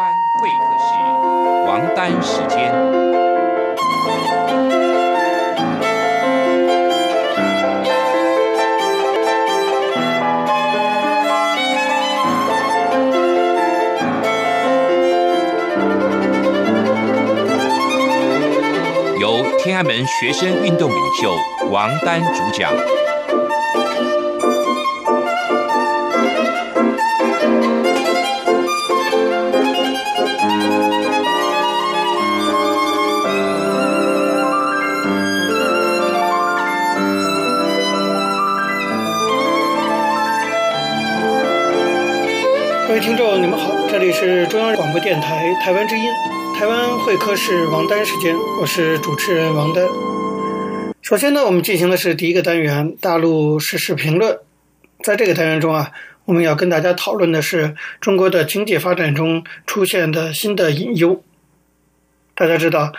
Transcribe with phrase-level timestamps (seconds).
[0.00, 0.88] 关会客室，
[1.66, 2.72] 王丹时间。
[19.18, 21.36] 由天安门学生运动领袖
[21.70, 22.72] 王丹主讲。
[44.10, 46.10] 里是中央广播电台台湾之音，
[46.58, 49.86] 台湾会客室王丹时间，我是主持人王丹。
[51.00, 54.36] 首先呢，我们进行的是第一个单元大陆时事评论。
[55.04, 55.92] 在这个单元中啊，
[56.24, 61.22] 我们要跟大家讨论的是中国的经济发展中出现的新的隐忧。
[62.34, 62.92] 大家知道，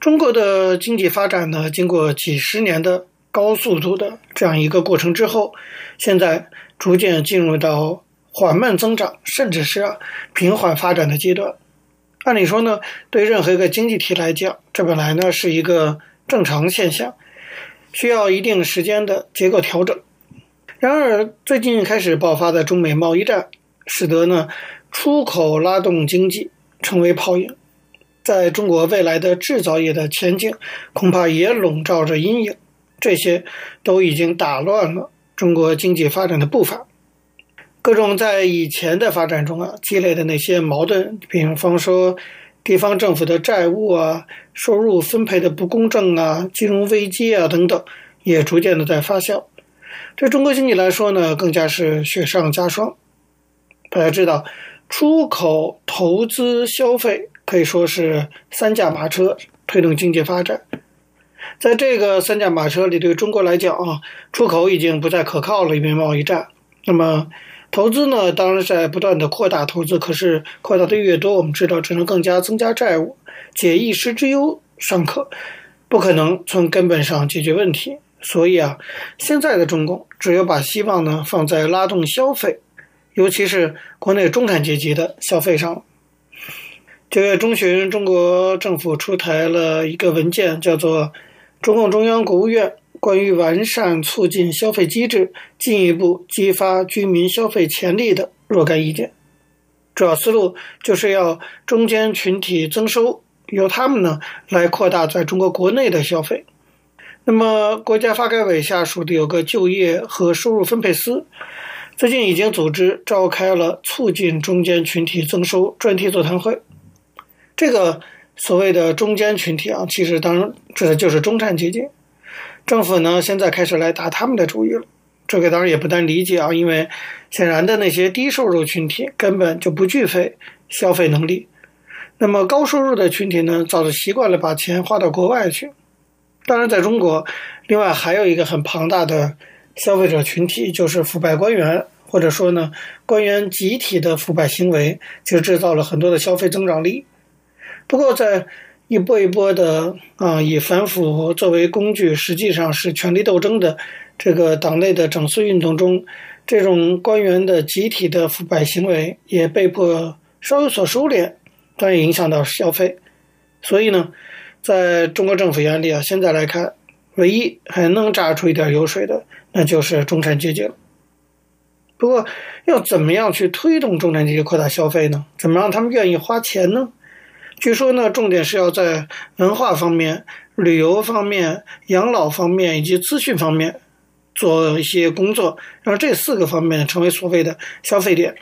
[0.00, 5.52] 中国的经济发展呢，经过几十年的高速度的这样一个过程之后，
[5.98, 6.48] 现在
[6.80, 8.02] 逐渐进入到。
[8.38, 9.96] 缓慢增长，甚至是
[10.32, 11.56] 平缓发展的阶段。
[12.22, 12.78] 按理说呢，
[13.10, 17.16] 对任何一个经济体来讲，这本来呢是一个正常现象，
[17.92, 19.98] 需要一定时间的结构调整。
[20.78, 23.48] 然而，最近开始爆发的中美贸易战，
[23.88, 24.46] 使得呢
[24.92, 27.56] 出口拉动经济成为泡影，
[28.22, 30.54] 在中国未来的制造业的前景，
[30.92, 32.54] 恐怕也笼罩着阴影。
[33.00, 33.44] 这些
[33.82, 36.86] 都已经打乱了中国经济发展的步伐。
[37.80, 42.16] 各种在以前的发展中啊积累的那些矛盾，比方说
[42.62, 47.82] 地方政府的债务啊、收入分配的不公正啊、金融危机啊等等，
[48.24, 49.44] 也逐渐的在发酵。
[50.16, 52.94] 对中国经济来说呢，更加是雪上加霜。
[53.88, 54.44] 大家知道，
[54.88, 60.62] 出口、投资、消费可以说是三驾马车推动经济发展。
[61.58, 64.00] 在这个三驾马车里，对中国来讲啊，
[64.32, 66.48] 出口已经不再可靠了，因为贸易战。
[66.84, 67.28] 那么
[67.70, 73.16] 投资呢，当然在不断的扩大投资，可是扩大的越多，我们知道只能更加增加债务，
[73.54, 75.28] 解一时之忧尚可，
[75.88, 77.98] 不可能从根本上解决问题。
[78.20, 78.78] 所以啊，
[79.18, 82.58] 现在的中共只有把希望呢放在拉动消费，
[83.14, 85.84] 尤其是国内中产阶级的消费上。
[87.10, 91.04] 九月中旬，中国政府出台了一个文件，叫做
[91.62, 92.66] 《中共中央、国务院》。
[93.00, 99.12] 关于完善促进消费机制，进一步激发居民消费潜力的若干意见，
[99.94, 106.44] 主要思路就是要中间群体增收，由他们呢来扩大在中国国内的消费。
[107.24, 111.26] 那么，国家发改委下属的有个就业和收入分配司，
[111.94, 116.60] 最近已经组织召开了促进中间群体增收专题座谈会。
[117.54, 118.00] 这个
[118.36, 121.86] 所谓的中间群体啊，其实当然指的就是中产阶级。
[122.68, 124.82] 政府呢，现在开始来打他们的主意了。
[125.26, 126.86] 这个当然也不难理解啊，因为
[127.30, 130.36] 显然的那些低收入群体根本就不具备
[130.68, 131.48] 消费能力。
[132.18, 135.70] 那么高收入的群体呢，早就习惯了把钱花到国外去。
[136.44, 137.24] 当然，在中国，
[137.68, 139.34] 另外还有一个很庞大的
[139.74, 142.70] 消费者群体，就是腐败官员，或者说呢，
[143.06, 147.06] 官员集体的腐败行为，就制造了很多的消费增长力。
[147.86, 148.46] 不过在
[148.88, 153.76] 一波一波的啊，以反腐作为工具，实际上是权力斗争的
[154.16, 156.04] 这个党内的整肃运动中，
[156.46, 161.34] 这种官员的集体的腐败行为也被迫稍有所收敛，
[161.76, 162.96] 但也影响到消费。
[163.60, 164.10] 所以呢，
[164.62, 166.72] 在中国政府眼里啊，现在来看，
[167.16, 170.74] 唯一还能榨出一点油水的，那就是中产阶级了。
[171.98, 172.24] 不过，
[172.64, 175.26] 要怎么样去推动中产阶级扩大消费呢？
[175.36, 176.88] 怎么让他们愿意花钱呢？
[177.60, 180.24] 据说呢，重点是要在文化方面、
[180.54, 183.80] 旅游方面、养老方面以及资讯方面
[184.34, 188.36] 做一些工作，让这四个方面成为所谓的消费点。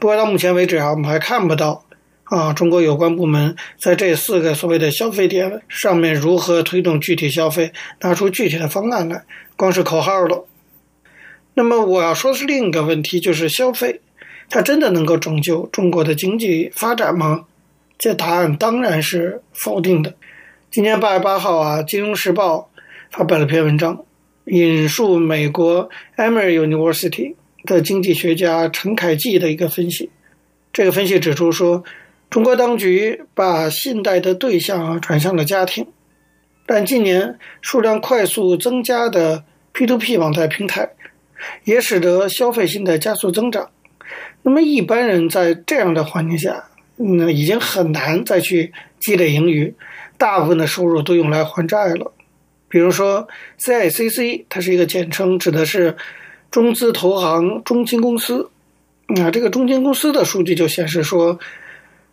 [0.00, 1.84] 不过到目前为止啊，我们还看不到
[2.24, 9.24] 啊，中国有关部门在这四个所谓的消费点上面如何推动具体消费，拿出具体的方案来，
[9.54, 10.44] 光是口号了。
[11.54, 14.00] 那么我要说的是另一个问题，就是消费，
[14.48, 17.44] 它真的能够拯救中国的经济发展吗？
[18.00, 20.14] 这答案当然是否定的。
[20.70, 22.70] 今年八月八号啊，《金融时报》
[23.10, 24.06] 发表了篇文章，
[24.46, 30.08] 引述美国 Emory University 的经济学家陈凯记的一个分析。
[30.72, 31.84] 这个分析指出说，
[32.30, 35.86] 中国当局把信贷的对象啊转向了家庭，
[36.64, 39.44] 但近年数量快速增加的
[39.74, 40.88] P2P 网贷平台，
[41.64, 43.68] 也使得消费信贷加速增长。
[44.40, 46.69] 那么一般人在这样的环境下，
[47.02, 49.74] 嗯，已经很难再去积累盈余，
[50.18, 52.12] 大部分的收入都用来还债了。
[52.68, 53.26] 比如说
[53.58, 55.96] ，CICC，它是一个简称，指的是
[56.50, 58.50] 中资投行中金公司。
[59.08, 61.40] 那这个中金公司的数据就显示说，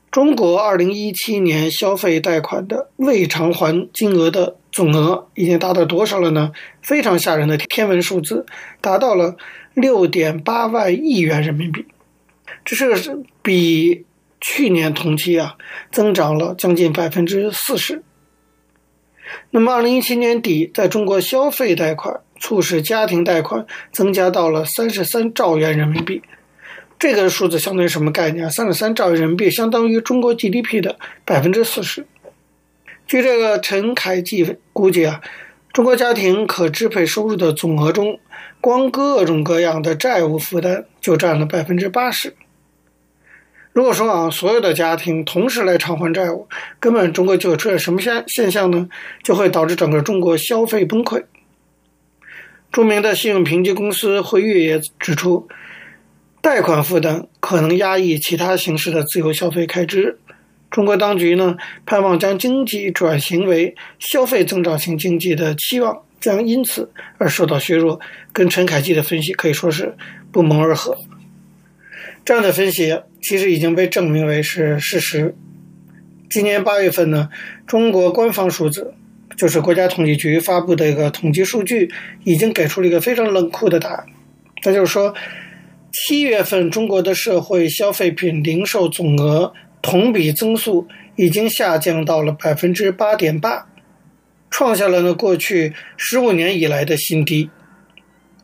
[0.10, 6.54] 中国二零一七年消费贷款的未偿还金额的总额已经达到多少了呢？
[6.82, 8.46] 非常吓人的天文数字，
[8.80, 9.36] 达到了
[9.74, 11.86] 六点八万亿元人民币，
[12.66, 14.06] 这是比
[14.40, 15.56] 去年同期啊
[15.92, 18.04] 增长了将近百分之四十。
[19.50, 26.22] 那么二零一七年底，在中国消费贷款促使家庭贷款增加到了三十三兆元人民币。
[27.00, 28.50] 这个数字相当于什么概念？
[28.50, 32.08] 三十三兆元人民币相当于中国 GDP 的百分之四十。
[33.06, 35.22] 据这个陈凯记估计啊，
[35.74, 38.20] 中国家庭可支配收入的总额中，
[38.62, 42.36] 光各种各样的债务负担就占了百分之八十。
[43.78, 46.48] 如果说啊，所有的家庭同时来偿还债务，
[46.80, 48.90] 根本中国就会出现什么现现象呢？
[49.22, 51.26] 就会导致整个中国消费崩溃。
[52.72, 55.48] 著名的信用评级公司惠誉也指出。
[56.42, 60.18] 贷款负担可能压抑其他形式的自由消费开支。
[60.72, 68.00] 中国当局呢，盼望将经济转型为消费增长型经济的期望将因此而受到削弱，
[68.34, 69.96] 跟陈凯基的分析可以说是
[70.32, 70.98] 不谋而合。
[72.28, 75.34] 这样的分析其实已经被证明为是事实。
[76.30, 77.30] 今年八月份呢，
[77.66, 78.94] 中国官方数字
[79.38, 81.90] 就是国家统计局发布的一个统计数据，
[82.26, 84.06] 已经给出了一个非常冷酷的答案，
[84.66, 85.16] 那就是说。
[85.94, 90.86] 七月份，中国的社会消费品零售总额同比增速
[91.16, 93.70] 已经下降到了百分之八点八，
[94.52, 97.50] 创下了呢过去十五年以来的新低。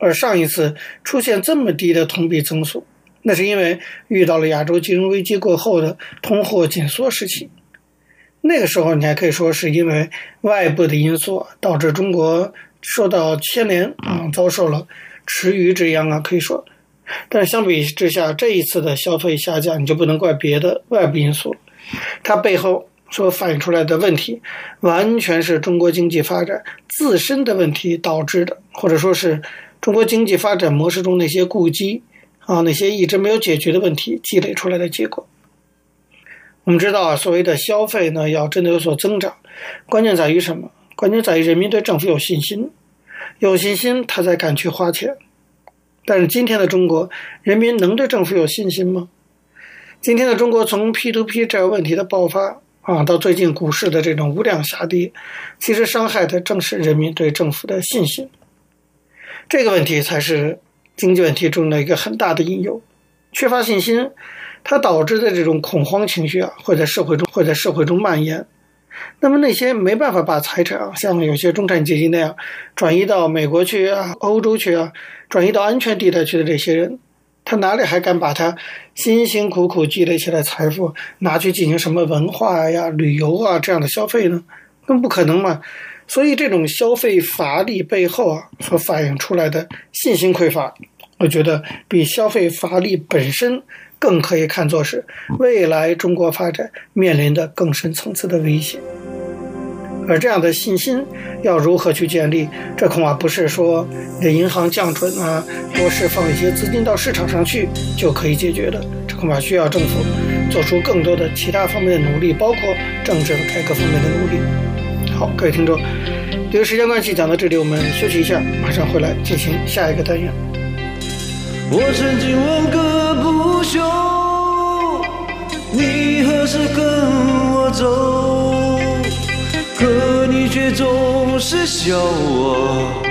[0.00, 2.86] 而上一次出现这么低的同比增速，
[3.26, 7.48] 那是因为遇到了亚洲金融危机过后的通货紧缩时期。
[8.42, 10.10] 那个时候，你还可以说是因为
[10.42, 14.86] 外部的因素导致中国受到牵连啊，遭受了
[15.26, 16.62] 池鱼之殃啊，可以说。
[17.30, 21.58] 但相比之下，这一次的消费下降，你就不能怪别的外部因素了。
[22.22, 24.42] 它背后所反映出来的问题，
[24.80, 29.40] 完全是中国经济发展自身的问题导致的，或者说是
[29.80, 32.02] 中国经济发展模式中那些痼疾
[32.46, 35.26] 啊，那些一直没有解决的问题积累出来的结果。
[36.64, 39.36] 我们知道啊，所谓的消费呢，要真的有所增长，
[39.86, 40.70] 关键在于什么？
[40.96, 42.70] 关键在于人民对政府有信心，
[43.38, 45.16] 有信心，他才敢去花钱。
[46.06, 47.10] 但是今天的中国
[47.42, 49.08] 人民能对政府有信心吗？
[50.00, 55.12] 今天的中国从 P2P 债务问题的爆发啊，到最近股市的这种无量下跌，
[55.58, 58.28] 其实伤害的正是人民对政府的信心。
[59.48, 60.58] 这个问题才是
[60.96, 62.80] 经济问题中的一个很大的因由。
[63.32, 64.10] 缺乏信心，
[64.62, 68.46] 它导致的这种恐慌情绪啊，会在社会中会在社会中蔓延。
[69.18, 72.36] 那么那些没办法把财产啊，像有些中产阶级那样
[72.76, 74.92] 转移到美国去啊、欧洲去啊，
[75.28, 77.00] 转移到安全地带去的这些人，
[77.44, 78.56] 他哪里还敢把他
[78.94, 84.44] 辛辛苦苦积累起来财富拿去进行什么文化呀、旅游啊这样的消费呢？
[84.86, 85.60] 更不可能嘛。
[86.06, 90.74] 所以这种消费乏力背后啊，所反映出来的信心匮乏，
[91.18, 93.62] 我觉得比消费乏力本身。
[93.96, 95.02] 更可以看作是
[95.38, 98.76] 未来中国发展面临的更深层次的威胁，
[100.06, 101.02] 而这样的信心
[101.42, 102.46] 要如何去建立？
[102.76, 103.88] 这恐怕不是说
[104.18, 105.42] 你的银行降准啊，
[105.74, 108.84] 多释放一些资金到市场上去就可以解决的。
[109.08, 110.04] 这恐怕需要政府
[110.50, 112.60] 做出更多的其他方面的努力，包括
[113.02, 114.38] 政治和改革方面的努力。
[115.16, 115.80] 好，各位听众，
[116.54, 120.32] 由于时间关系，讲到这里，我们休息一下，马上回来进行下一个单元。
[121.68, 123.80] 我曾经问个不休，
[125.72, 126.86] 你何时跟
[127.54, 128.78] 我走？
[129.76, 133.02] 可你却总是笑我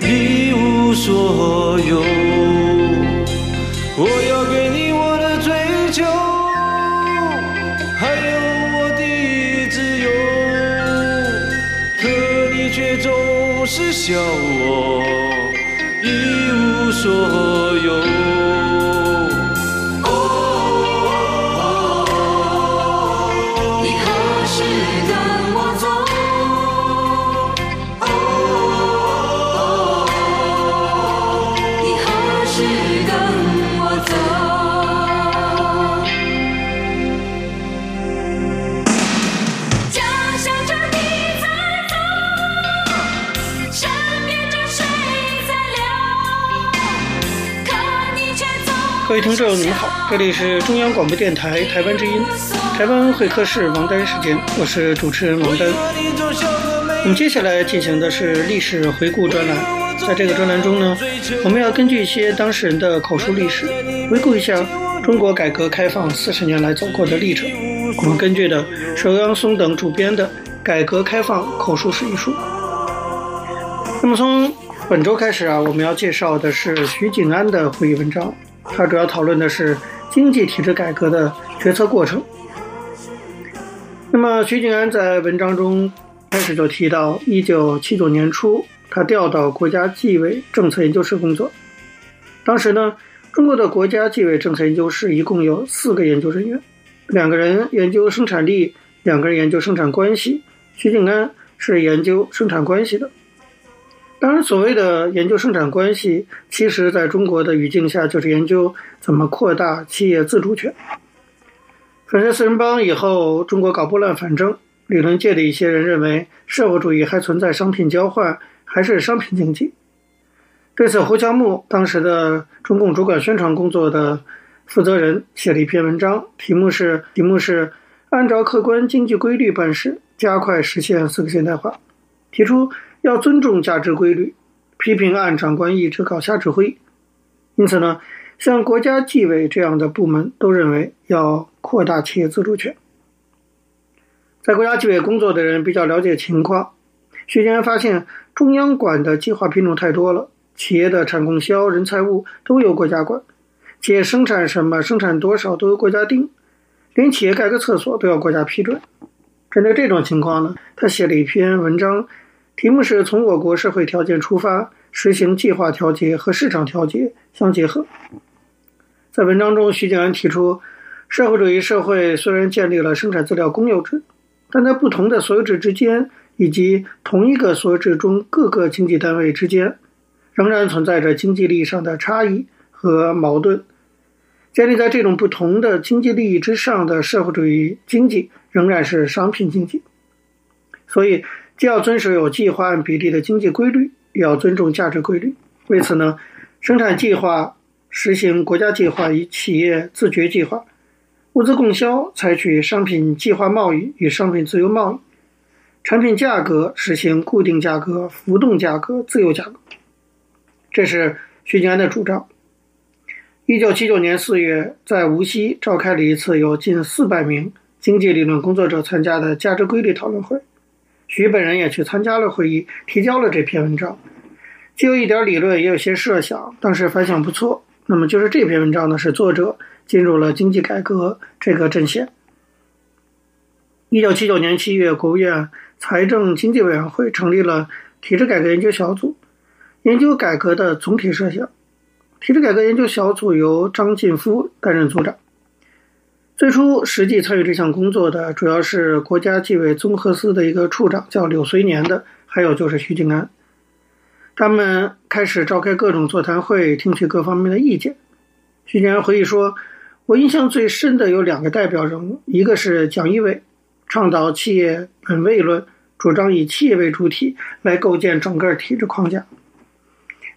[0.00, 2.00] 一无所有。
[3.96, 4.06] 我
[12.90, 15.52] 你总是笑我
[16.02, 18.17] 一无所有。
[49.18, 52.24] 位听众您好，这里是中央广播电台台湾之音，
[52.76, 55.68] 台湾会客室王丹时间，我是主持人王丹。
[57.02, 59.56] 我们接下来进行的是历史回顾专栏，
[60.06, 60.96] 在这个专栏中呢，
[61.42, 63.66] 我们要根据一些当事人的口述历史，
[64.08, 64.64] 回顾一下
[65.02, 67.50] 中国改革开放四十年来走过的历程。
[67.96, 70.26] 我们根据的是欧阳松等主编的
[70.62, 72.32] 《改革开放口述史》一书。
[74.00, 74.54] 那么从
[74.88, 78.32] 本周开始啊，我们要介绍的是徐景安的会议文章，
[78.70, 79.76] 它主要讨论的是
[80.10, 82.22] 经济体制改革的决策过程。
[84.10, 85.92] 那么徐景安在文章中
[86.30, 91.50] 开始就提到，一九七九年初，他调到国家纪委政策研究室工作。
[92.44, 92.94] 当时呢，
[93.32, 96.60] 中国的国家纪委政策研究室一共有四个研究人员，
[97.08, 100.42] 两个人研究生产力，两个人研究生产关系。
[100.74, 103.10] 徐景安是研究生产关系的。
[104.20, 110.74] 当然，所谓的研究生产关系，其实在中国的语境下，就是研究怎么扩大企业自主权。
[112.06, 114.56] 粉碎四人帮以后，中国搞拨乱反正，
[114.88, 119.72] 理论界的一些人认为，社会主义还存在商品交换，还是商品经济。
[120.74, 124.24] 对此，胡乔木当时的中共主管宣传工作的
[124.66, 127.72] 负责人写了一篇文章，题目是“题目是
[128.10, 131.78] 按照客观经济规律办事，加快实现四个现代化”，
[132.32, 132.68] 提出。
[133.00, 134.34] 要尊重价值规律，
[134.76, 136.76] 批评按长官意志搞瞎指挥。
[137.54, 138.00] 因此呢，
[138.38, 142.76] 像国家纪委这样的部门都认为要扩大企业自主权。
[144.42, 146.70] 在国家纪委工作的人比较了解情况，
[147.26, 153.22] 徐景安发现中央管的计划品种太多了，企业的产供销、人财物都由国家管，
[153.80, 156.30] 企业生产什么、生产多少都由国家定，
[156.94, 158.80] 连企业盖个厕所都要国家批准。
[159.50, 162.06] 针对这种情况呢，他写了一篇文章。
[162.58, 167.86] 题目是从我国社会条件出发，实行计划调节和市场调节相结合。
[169.12, 170.60] 在文章中，徐景安提出，
[171.08, 174.02] 社会主义社会虽然建立了生产资料公有制，
[174.50, 179.78] 但在不同的所有制之间，以及同一个所有制中各个经济单位之间，
[180.34, 183.62] 仍然存在着经济利益上的差异和矛盾。
[184.52, 189.80] 建立在这种不同的经济利益之上的社会主义经济，仍然是商品经济。
[190.88, 191.22] 所以，
[191.58, 195.34] 既要遵守有计划、按比例的经济规律，也要尊重价值规律。
[195.66, 196.16] 为此呢，
[196.60, 197.56] 生产计划
[197.90, 200.64] 实行国家计划与企业自觉计划；
[201.32, 204.96] 物资供销采取商品计划贸易与商品自由贸易；
[205.82, 209.54] 产品价格实行固定价格、浮动价格、自由价格。
[210.70, 212.28] 这是徐景安的主张。
[213.46, 220.40] 一九七九年四月，在无锡召开了一次有近四百名经济理论工作者参加的价值规律讨论会。
[221.08, 223.98] 徐本人也去参加了会议，提交了这篇文章，
[224.76, 227.64] 既有一点理论，也有些设想，当时反响不错。
[227.86, 232.10] 那么就是这篇文章呢，是作者进入了经济改革这个阵线。
[233.88, 235.48] 一九七九年七月，国务院
[235.78, 237.68] 财政经济委员会成立了
[238.02, 239.16] 体制改革研究小组，
[239.82, 241.48] 研究改革的总体设想。
[242.20, 245.16] 体制改革研究小组由张近夫担任组长。
[246.38, 253.28] 最初实际参与这项工作的主要是国家纪委综合司的一个处长，叫柳随年的，还有就是徐静安。
[254.36, 257.96] 他们开始召开各种座谈会，听取各方面的意见。
[258.66, 259.56] 徐静安回忆说
[260.06, 263.42] ：“我印象最深的有两个代表人物，一个是蒋一伟，
[263.88, 265.66] 倡导企业本位论，
[265.98, 269.22] 主张以企业为主体来构建整个体制框架；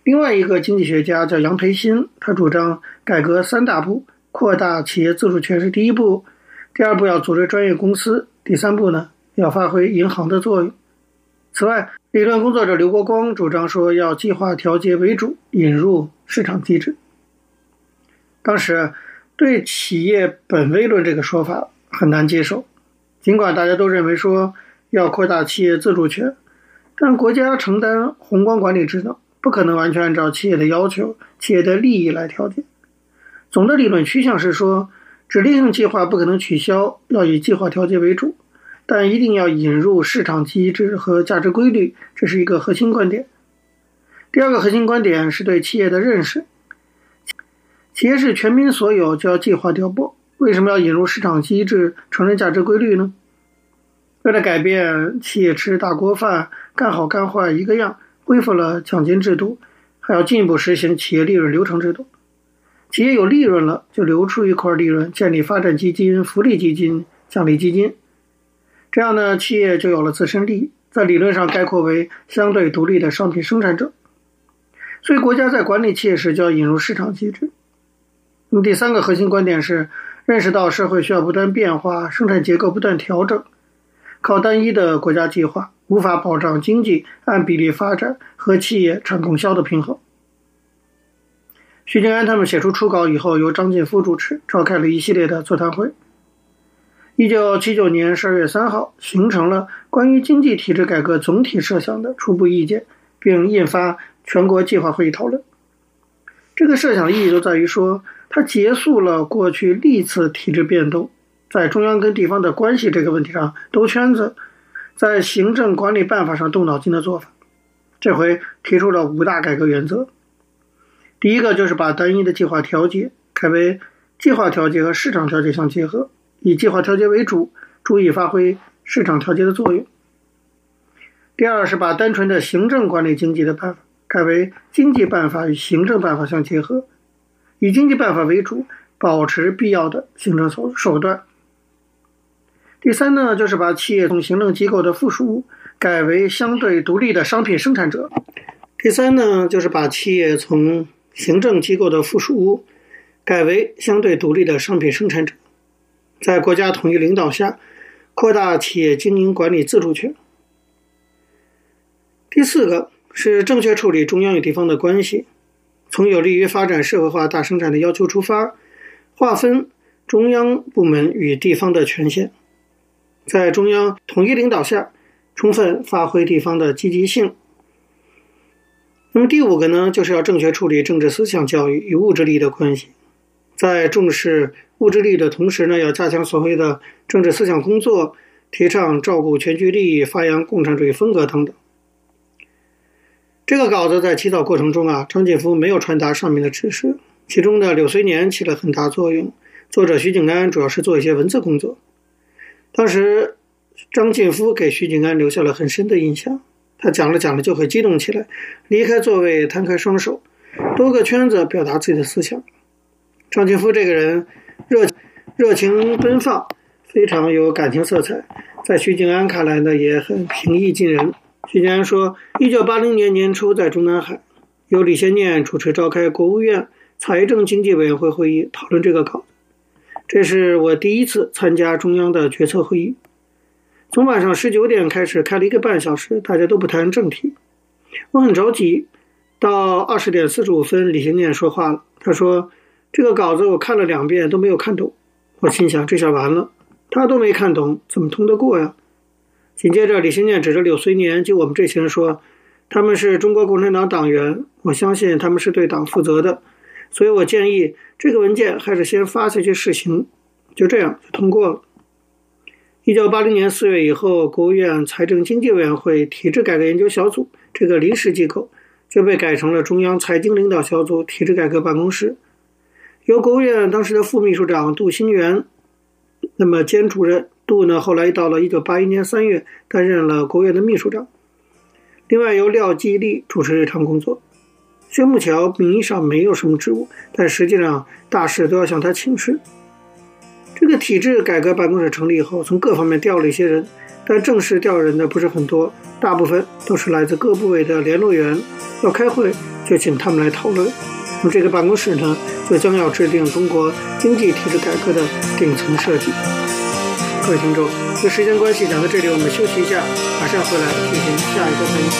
[0.03, 6.25] 另外一个经济学家叫杨培新，他主张改革三大步。”扩大企业自主权是第一步，
[6.73, 10.71] 第二步要组织专业公司，第三步呢要发挥银行的作用。
[11.53, 16.95] 此外，理论工作者刘国光主张说要计划调节为主，引入市场机制。
[18.41, 18.93] 当时
[19.35, 22.65] 对企业本位论这个说法很难接受，
[23.21, 24.53] 尽管大家都认为说
[24.89, 26.35] 要扩大企业自主权，
[26.95, 32.63] 但国家承担宏观管理职能，不可能完全按照企业的要求、企业的利益来调节。
[33.51, 34.89] 总的理论趋向是说，
[35.27, 38.37] 指令性计划不可能取消，要以计划调节为主，
[38.85, 43.27] 但一定要引入市场机制和价值规律，这是一个核心观点。
[44.31, 46.45] 第二个核心观点是对企业的认识，
[47.93, 50.15] 企业是全民所有，就要计划调拨。
[50.37, 53.13] 为什么要引入市场机制，承认价值规律呢？
[54.21, 59.59] 为了改变企业吃大锅饭，干好干坏一个样，恢复了奖金制度，
[59.99, 62.07] 还要进一步实行企业利润流程制度。
[62.91, 67.95] 企业有利润了，就留出一块利润，建立发展基金、福利基金、奖励基金。
[68.91, 73.93] 这样呢，企业就有了自身利益，在理论上概括为相对独立的商品生产者。
[75.01, 77.49] 所以，国家在管理企业时就要引入市场机制。
[78.49, 79.89] 那么，第三个核心观点是，
[80.25, 83.41] 认识到社会需要不断变化，生产结构不断调整，
[84.19, 89.97] 靠单一的国家计划无法保障经济按比例发展和企业产供销的平衡。
[91.85, 95.91] 徐静安他们写出初稿以后，由张晋夫主持，召开了一系列的座谈会。
[97.17, 102.85] 一九七九年十二月三号，形成了关于经济体制改革总体设想的初步意见，
[103.19, 105.43] 并印发全国计划会议讨论。
[106.55, 111.09] 这个设想的意义就在于说，它结束了过去历次体制变动
[111.49, 114.35] 在中央跟地方的关系这个问题上兜圈子，
[114.95, 117.29] 在行政管理办法上动脑筋的做法。
[117.99, 120.07] 这回提出了五大改革原则。
[121.21, 123.79] 第一个就是把单一的计划调节改为
[124.19, 126.09] 计划调节和市场调节相结合，
[126.39, 129.85] 以计划调节为主，注意发挥市场调节的作用。
[131.37, 136.85] 第二是把单纯的行政管理经济的办法改为经济办法与行政办法相结合，
[137.59, 138.65] 以经济办法为主，
[138.97, 141.21] 保持必要的行政手手段。
[142.81, 145.45] 第三呢，就是把企业从行政机构的附属
[145.77, 148.09] 改为相对独立的商品生产者。
[148.79, 152.63] 第三呢，就是把企业从行政机构的附属物
[153.23, 155.35] 改为相对独立的商品生产者，
[156.19, 157.59] 在国家统一领导下，
[158.13, 160.15] 扩大企业经营管理自主权。
[162.29, 165.25] 第四个是正确处理中央与地方的关系，
[165.89, 168.55] 从有利于发展社会化大生产的要求出发，
[169.15, 169.69] 划分
[170.07, 172.31] 中央部门与地方的权限，
[173.25, 174.91] 在中央统一领导下，
[175.35, 177.35] 充分发挥地方的积极性。
[179.13, 182.87] 那么第五个呢，就是要正确处理政治思想教育与物质利益的关系，
[183.55, 188.15] 在重视物质利益的同时呢，要加强所谓的政治思想工作，
[188.49, 191.53] 提倡照顾全局利益，发扬共产主义风格等等。
[193.45, 196.95] 这个稿子在起草过程中啊，张晋夫没有传达上面的指示，
[197.27, 199.33] 其中的柳随年起了很大作用，
[199.69, 201.77] 作者徐景安主要是做一些文字工作。
[202.71, 203.35] 当时
[203.91, 206.41] 张晋夫给徐景安留下了很深的印象。
[206.81, 208.27] 他讲着讲着就会激动起来，
[208.67, 210.21] 离开座位，摊开双手，
[210.75, 212.43] 兜个圈子表达自己的思想。
[213.29, 214.25] 张晋夫这个人
[214.67, 214.87] 热
[215.35, 216.47] 热情奔放，
[216.83, 218.25] 非常有感情色彩，
[218.65, 221.13] 在徐景安看来呢，也很平易近人。
[221.47, 224.21] 徐景安说，一九八零年年初在中南海，
[224.67, 226.67] 由李先念主持召开国务院
[226.97, 229.23] 财政经济委员会会议，讨论这个稿。
[230.07, 232.95] 这是我第一次参加中央的决策会议。
[233.91, 237.33] 从晚上十九点开始开了一个半小时，大家都不谈正题。
[238.11, 238.87] 我很着急。
[239.37, 241.83] 到二十点四十五分，李行念说话了。
[241.99, 242.51] 他说
[242.93, 244.93] ：“这个稿子我看了两遍都没有看懂。”
[245.41, 246.51] 我心想：这下完了，
[246.89, 248.75] 他都没看懂，怎么通得过呀？
[249.55, 252.21] 紧接着，李行念指着柳随年就我们这些人说
[252.69, 256.41] ：“他们是中国共产党党员，我相信他们是对党负责的，
[256.91, 260.07] 所以我建议这个文件还是先发下去试行。”
[260.55, 261.61] 就这样通过了。
[262.83, 268.49] 一九八零年四月以后，国务院财政经济委员会体制改革研究小组这个临时机构
[268.89, 272.15] 就被改成了中央财经领导小组体制改革办公室，
[273.05, 275.43] 由国务院当时的副秘书长杜新元
[276.37, 277.27] 那么兼主任。
[277.45, 281.07] 杜呢，后来到了一九八一年三月担任了国务院的秘书长。
[282.07, 284.21] 另外由廖继立主持日常工作。
[284.89, 289.39] 薛木桥名义上没有什么职务，但实际上大事都要向他请示。
[290.61, 293.65] 这个体制改革办公室成立以后，从各方面调了一些人，
[294.05, 298.39] 但正式调人的不是很多，大部分都是来自各部委的联络员。
[298.83, 299.31] 要开会
[299.67, 300.71] 就请他们来讨论。
[301.23, 302.15] 那么这个办公室呢，
[302.47, 305.01] 就将要制定中国经济体制改革的
[305.39, 306.11] 顶层设计。
[307.25, 307.67] 各位听众，
[308.03, 309.81] 因时间关系讲到这里，我们休息一下，
[310.21, 311.97] 马上回来进行下一个分析。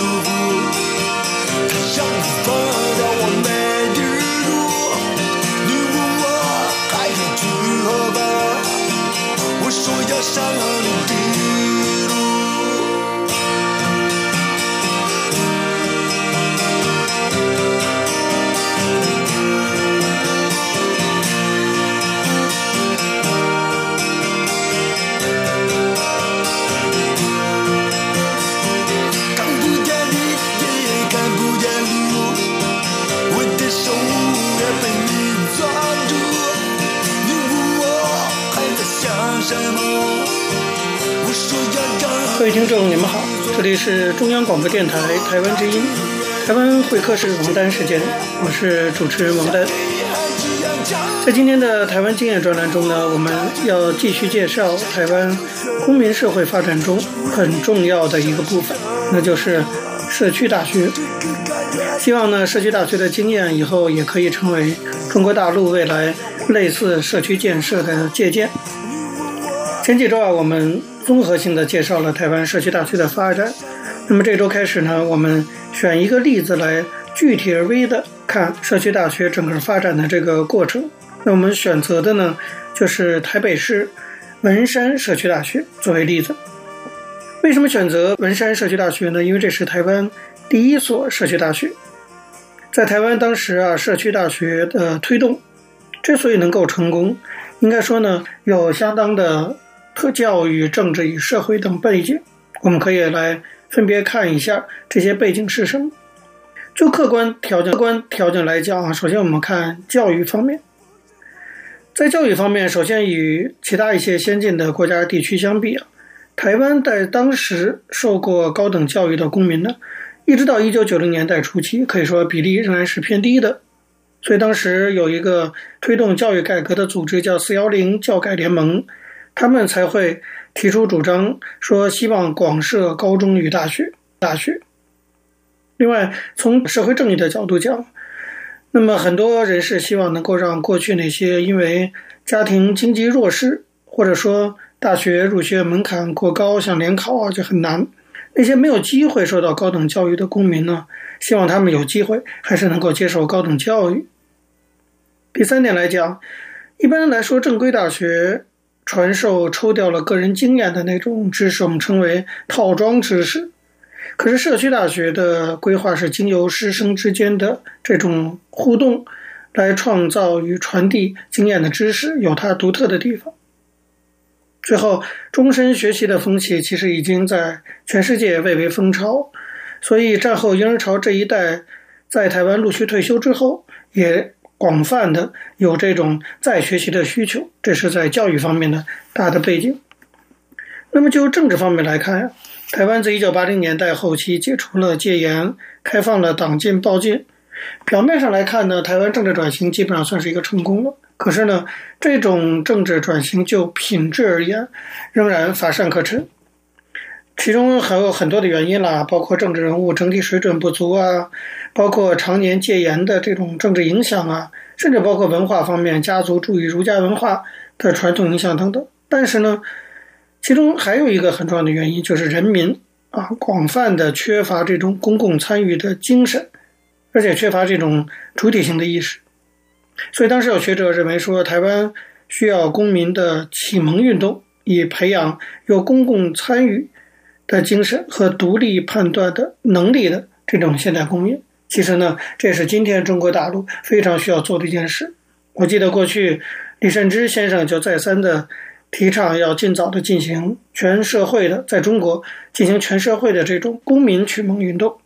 [0.00, 0.28] 我舒服。
[1.68, 2.48] 它让我放
[2.96, 3.48] 掉我没
[3.94, 3.98] 的
[4.46, 4.48] 路。
[5.66, 6.24] 你问我
[6.90, 7.42] 还要去
[7.84, 8.18] 何方？
[9.62, 11.39] 我说要上你的。
[42.40, 43.20] 各位听众，你们好，
[43.54, 44.98] 这里是中央广播电台
[45.28, 45.82] 台湾之音，
[46.46, 48.00] 台湾会客室王丹时间，
[48.42, 49.66] 我是主持人王丹。
[51.26, 53.30] 在今天的台湾经验专栏中呢，我们
[53.66, 55.36] 要继续介绍台湾
[55.84, 56.98] 公民社会发展中
[57.30, 58.74] 很重要的一个部分，
[59.12, 59.62] 那就是
[60.08, 60.88] 社区大学。
[61.98, 64.74] 希望呢，社区大学的经验以后也可以成为
[65.10, 66.14] 中国大陆未来
[66.48, 68.48] 类似社区建设的借鉴。
[69.84, 73.52] 前几周啊，我们综合性的介绍了台湾社区大学的发展。
[74.08, 76.84] 那么这周开始呢，我们选一个例子来
[77.14, 80.90] 具体而微的看社区大学整个发展的这个过程。
[81.24, 82.36] 那我们选择的呢，
[82.74, 83.88] 就是台北市
[84.40, 86.34] 文山社区大学作为例子。
[87.42, 89.22] 为什么选择文山社区大学呢？
[89.22, 90.10] 因为这是台湾
[90.48, 91.70] 第一所社区大学。
[92.72, 95.40] 在台湾当时啊，社区大学的推动
[96.02, 97.16] 之所以能够成功，
[97.60, 99.56] 应该说呢，有相当的。
[99.94, 102.20] 特教育、政治与社会等背景，
[102.62, 105.90] 我们可以来分别看一下这些背景是什么。
[106.74, 110.60] 就客观条件、客观条件来讲啊，首先我们看教育方面。
[111.92, 115.86] 在教育方面，首先与其他一些先进的国家地区相比啊，
[116.36, 119.74] 台湾在当时受过高等教育的公民呢，
[120.24, 123.60] 一直到一九九零年代初期，可以说比例仍然是偏低的。
[124.22, 128.84] 所以当时有一个推动教育改革的组织，叫四幺零教改联盟。
[129.34, 133.92] 他们才会提出主张，说希望广设高中与大学。
[134.18, 134.60] 大学。
[135.78, 137.86] 另外，从社会正义的角度讲，
[138.72, 141.92] 那么很多人是希望能够让过去那些因为
[142.26, 147.86] 家庭经济弱势，或者说大学入学门槛过高，像联考啊就很难，
[148.34, 150.86] 那些没有机会受到高等教育的公民呢，
[151.18, 154.06] 希望他们有机会还是能够接受高等教育。
[155.32, 156.20] 第三点来讲，
[156.76, 158.44] 一般来说，正规大学。
[158.90, 163.52] 传授抽调了个人经验的那种知识，我们称为套装知识。
[164.16, 169.04] 可是社区大学的规划是经由师生之间的这种互动
[169.52, 173.32] 来创造与传递经验的知识，有它独特的地方。
[174.60, 179.30] 最后，终身学习的风气其实已经在全世界蔚为风潮，
[179.80, 181.62] 所以战后婴儿潮这一代
[182.08, 184.34] 在台湾陆续退休之后，也。
[184.60, 189.80] 广泛的有这种再学习的需求，这是在教育方面的大的背景。
[190.92, 192.32] 那么就政治方面来看，
[192.70, 197.24] 台湾自一九八零年代后期解除了戒严，开放了党禁报禁。
[197.86, 200.94] 表面上来看呢，台湾政治转型基本上算是一个成功了。
[201.16, 201.64] 可是呢，
[201.98, 204.68] 这种政治转型就品质而言，
[205.12, 206.28] 仍然乏善可陈。
[207.42, 211.30] 其中还有很多的原因啦，包括政治人物整体水准不足啊，
[211.72, 217.42] 包括常年戒严的这种政治影响啊，甚至包括文化方面家族主义儒家文化
[217.78, 218.86] 的传统影响等等。
[219.08, 219.62] 但是呢，
[220.42, 226.50] 其中还有一个很重要的原因，就是人民啊广泛的缺乏这种公共参与的精神，
[227.12, 229.20] 而且缺乏这种主体性的意识。
[230.12, 231.90] 所以当时有学者认为说，台湾
[232.28, 236.90] 需要公民的启蒙运动，以培养有公共参与。
[237.50, 245.14] 的精神和独立判断的能力的这种现代公民，其实呢，这是今天中国大陆非常需要做的一件事。
[245.54, 246.40] 我记得过去
[246.78, 248.48] 李慎之先生就再三的
[248.92, 254.98] 提倡要尽早的进行全社会的，在中国进行全社会的这种公民启蒙运动。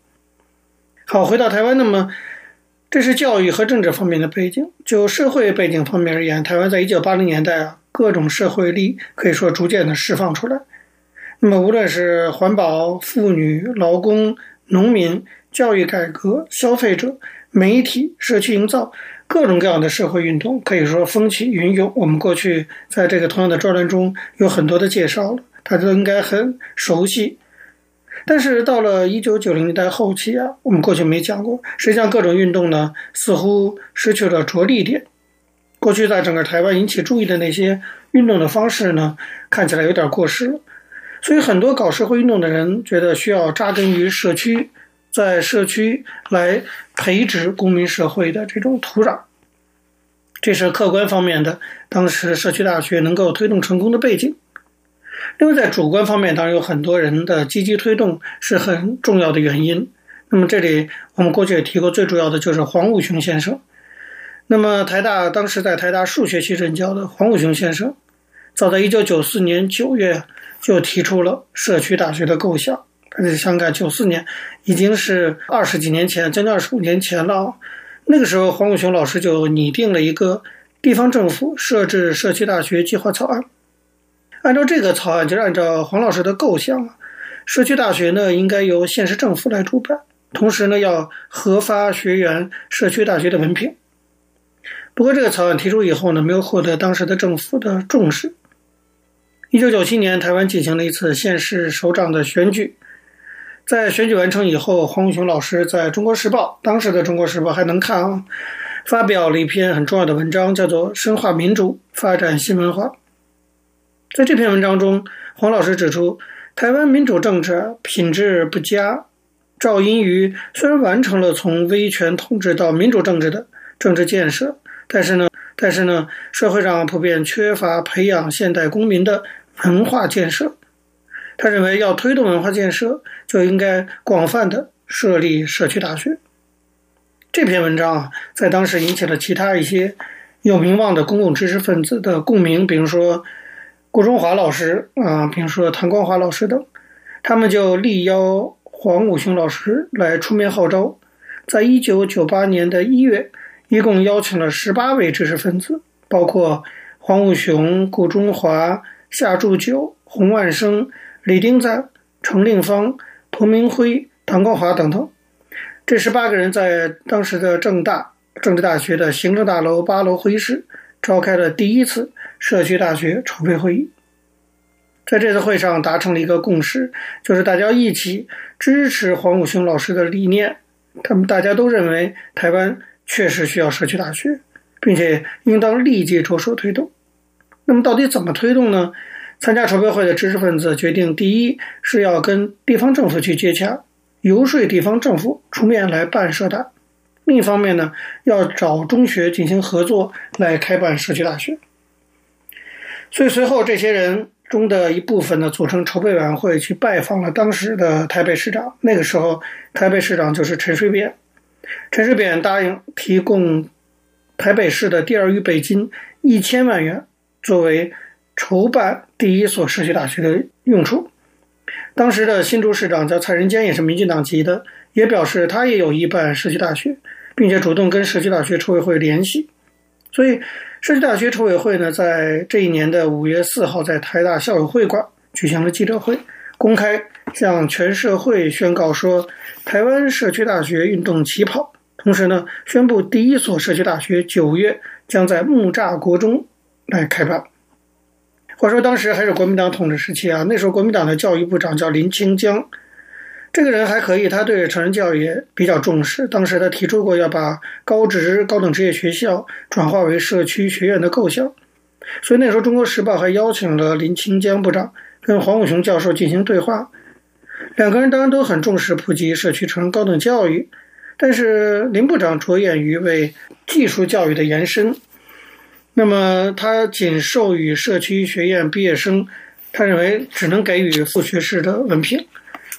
[1.07, 2.11] 好，回到台湾，那么
[2.91, 4.71] 这是教育和政治方面的背景。
[4.85, 10.61] 就社会背景方面而言，台湾在一九八零年代啊，各种社会力可以说逐渐的释放出来。
[11.47, 14.35] 那么，无论是环保、妇女、劳工、
[14.69, 17.19] 农民、教育改革、消费者、
[17.51, 18.91] 媒体、社区营造，
[19.27, 21.93] 各种各样的社会运动，可以说风起云涌。
[21.97, 27.39] 我们过去在这个同样的专栏中有很多的介绍了，大家都应该很熟悉。
[28.25, 35.05] 但是到了一九九零年代后期啊，我们过去没讲过，实际上各种运动呢，似乎失去了着力点。
[35.79, 39.19] 过去在整个台湾引起注意的那些运动的方式呢，
[39.51, 40.59] 看起来有点过时。
[41.27, 44.69] 所以，很多搞社会运动的人觉得需要扎根于社区，
[45.11, 46.63] 在社区来
[46.97, 49.21] 培植公民社会的这种土壤，
[50.43, 51.61] 这是客观方面的。
[51.89, 54.37] 当时社区大学能够推动成功的背景。
[55.39, 59.91] 另外，在主观方面，当然有很多人的积极推动是很重要的原因。
[60.29, 63.59] 那么，这里我们过去也提过，最主要的就是黄武雄先生。
[64.49, 67.97] 那么，台大当时在台大数学系任教的黄武雄先生，
[68.53, 70.25] 早在一九九四年九月。
[70.65, 74.25] 就提出了社区大学的构想，而且香港九四年
[74.65, 77.57] 已经是二十几年前，将近二十五年前了。
[78.07, 80.43] 那个时候，黄武雄老师就拟定了一个
[80.81, 83.45] 地方政府设置社区大学计划草案。
[84.41, 86.97] 按照这个草案，就是按照黄老师的构想，
[87.45, 90.01] 社区大学呢应该由县市政府来主办，
[90.33, 93.75] 同时呢要核发学员社区大学的文凭。
[94.95, 98.33] 不过这个草案提出以后呢，没有获得当时的政府的重视。
[99.55, 102.75] 一九九七年，台湾进行了一次县市首长的选举。
[103.65, 108.25] 在选举完成以后，黄武雄老师在中国时报，当时的中国时报还能看啊，
[108.85, 112.87] 发表了一篇很重要的文章，叫做《深化民主，发展新文化》。
[114.17, 115.05] 在这篇文章中，
[115.37, 116.19] 黄老师指出，
[116.57, 119.05] 台湾民主政治品质不佳，
[119.61, 123.47] 肇因于虽然完成了从威权统治到民主政治的
[123.79, 129.23] 政治建设，但是呢，但是呢，社会上普遍缺乏培养现代公民的
[129.63, 130.57] 文化建设。
[131.37, 136.19] 他认为，要推动文化建设，就应该广泛的设立社区大学。
[137.33, 139.97] 这篇文章啊，在当时引起了其他一些
[140.43, 143.25] 有名望的公共知识分子的共鸣，比如说
[143.91, 146.65] 顾中华老师啊，比如说谭光华老师等，
[147.25, 150.99] 他们就力邀黄武雄老师来出面号召。
[151.47, 153.33] 在一九九八年的一月，
[153.69, 156.63] 一共邀请了十八位知识分子，包括
[156.99, 158.83] 黄武雄、顾中华、
[159.15, 160.91] 夏铸九、洪万生。
[161.23, 161.89] 李丁赞、
[162.21, 162.99] 程令芳、
[163.31, 165.09] 彭明辉、唐光华等等，
[165.87, 170.67] 这十八个人在当时的政大政治大学的行政大楼八楼会议室
[171.01, 173.91] 召开了第一次社区大学筹备会议。
[175.07, 178.27] 在这次会上达成了一个共识，就是大家一起
[178.59, 180.57] 支持黄武雄老师的理念。
[181.05, 184.41] 他们大家都认为台湾确实需要社区大学，
[184.81, 186.91] 并且应当立即着手推动。
[187.67, 188.93] 那么，到底怎么推动呢？
[189.41, 193.83] 参加筹备会的知识分子决定，第一是要跟地方政府去接洽，
[194.23, 196.71] 游说地方政府出面来办社大；
[197.25, 201.59] 另一方面呢，要找中学进行合作来开办社区大学。
[203.11, 208.75] 所以随后这些人中的一部分呢，组成筹备委员会去拜访了当时的台北市长。
[208.81, 209.43] 那个时候，
[209.75, 211.15] 台北市长就是陈水扁。
[211.91, 213.69] 陈水扁答应提供
[214.37, 215.91] 台北市的第二余北金
[216.23, 217.05] 一千万元
[217.45, 217.93] 作为。
[218.37, 221.09] 筹办第一所社区大学的用处，
[221.95, 226.97] 当时的新竹市长叫蔡仁坚，也是民进党籍的，也表示他也有意办社区大学，
[227.37, 229.49] 并且主动跟社区大学筹委会联系。
[230.11, 230.41] 所以，
[230.81, 236.19] 社区大学筹委会呢，在这一年的五月四号，在台大校友会馆举行了记者会，
[236.59, 237.01] 公开
[237.35, 239.29] 向全社会宣告说，
[239.65, 246.45] 台湾社区大学运动起跑，同时呢，宣布第一所社区大学九月将在木栅国中
[246.87, 247.45] 来开办。
[248.57, 252.69] 话说当时还是国民党统治时期啊，那时候国民党的教育部长叫林清江，
[253.53, 256.29] 这个人还可以，他对成人教育也比较重视。
[256.29, 261.53] 当时他提出过要把高职高等职业学校转化为社区学院的构想，
[262.23, 266.91] 所以那时候《中国时报》还邀请了林清江部长跟黄武雄教授进行对话。
[267.77, 270.69] 两个人当然都很重视普及社区成人高等教育，
[271.19, 273.35] 但是林部长着眼于为
[273.67, 274.97] 技术教育的延伸。
[275.95, 279.27] 那么他仅授予社区学院毕业生，
[279.73, 282.27] 他认为只能给予副学士的文凭。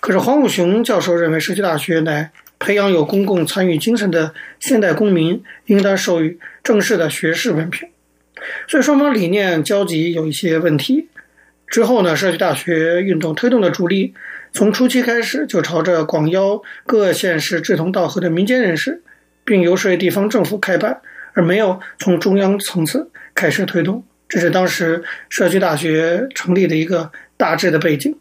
[0.02, 7.88] 可是黄武雄教授认为，社区大学乃培养有公共参与精神的现代公民，应当授予正式的学士文凭。
[8.68, 11.08] 所以双方理念交集有一些问题。
[11.68, 14.14] 之后呢，社区大学运动推动的主力，
[14.52, 19.02] 从初期开始就朝着广邀各县市志同道合的民间人士，
[19.44, 21.02] 并游说地方政府开办。
[21.36, 28.16] 而没有从中央层次开始推动，这是当时社区大学成立的一个大致的背景。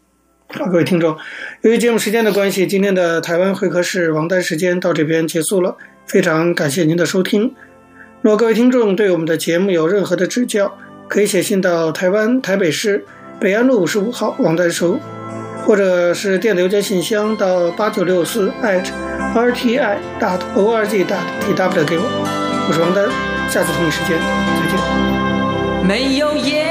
[0.49, 1.17] 好，各位听众，
[1.61, 5.75] 由于节目时间的关系，今天的台湾会客室王丹时间到这边结束了。
[6.05, 7.55] 非常感谢您的收听。
[8.21, 13.03] 若各位听众对我们的节目有任何的指教，可以写信到台湾台北市
[13.39, 14.99] 北安路五十五号王丹收，
[15.63, 19.79] 或者是电子邮件信箱到八九六四 @rti
[20.19, 22.44] dot org dot tw 给我。
[22.67, 23.05] 我是王丹，
[23.47, 24.17] 下次同一时间
[24.57, 24.73] 再见。
[25.85, 26.64] 没有烟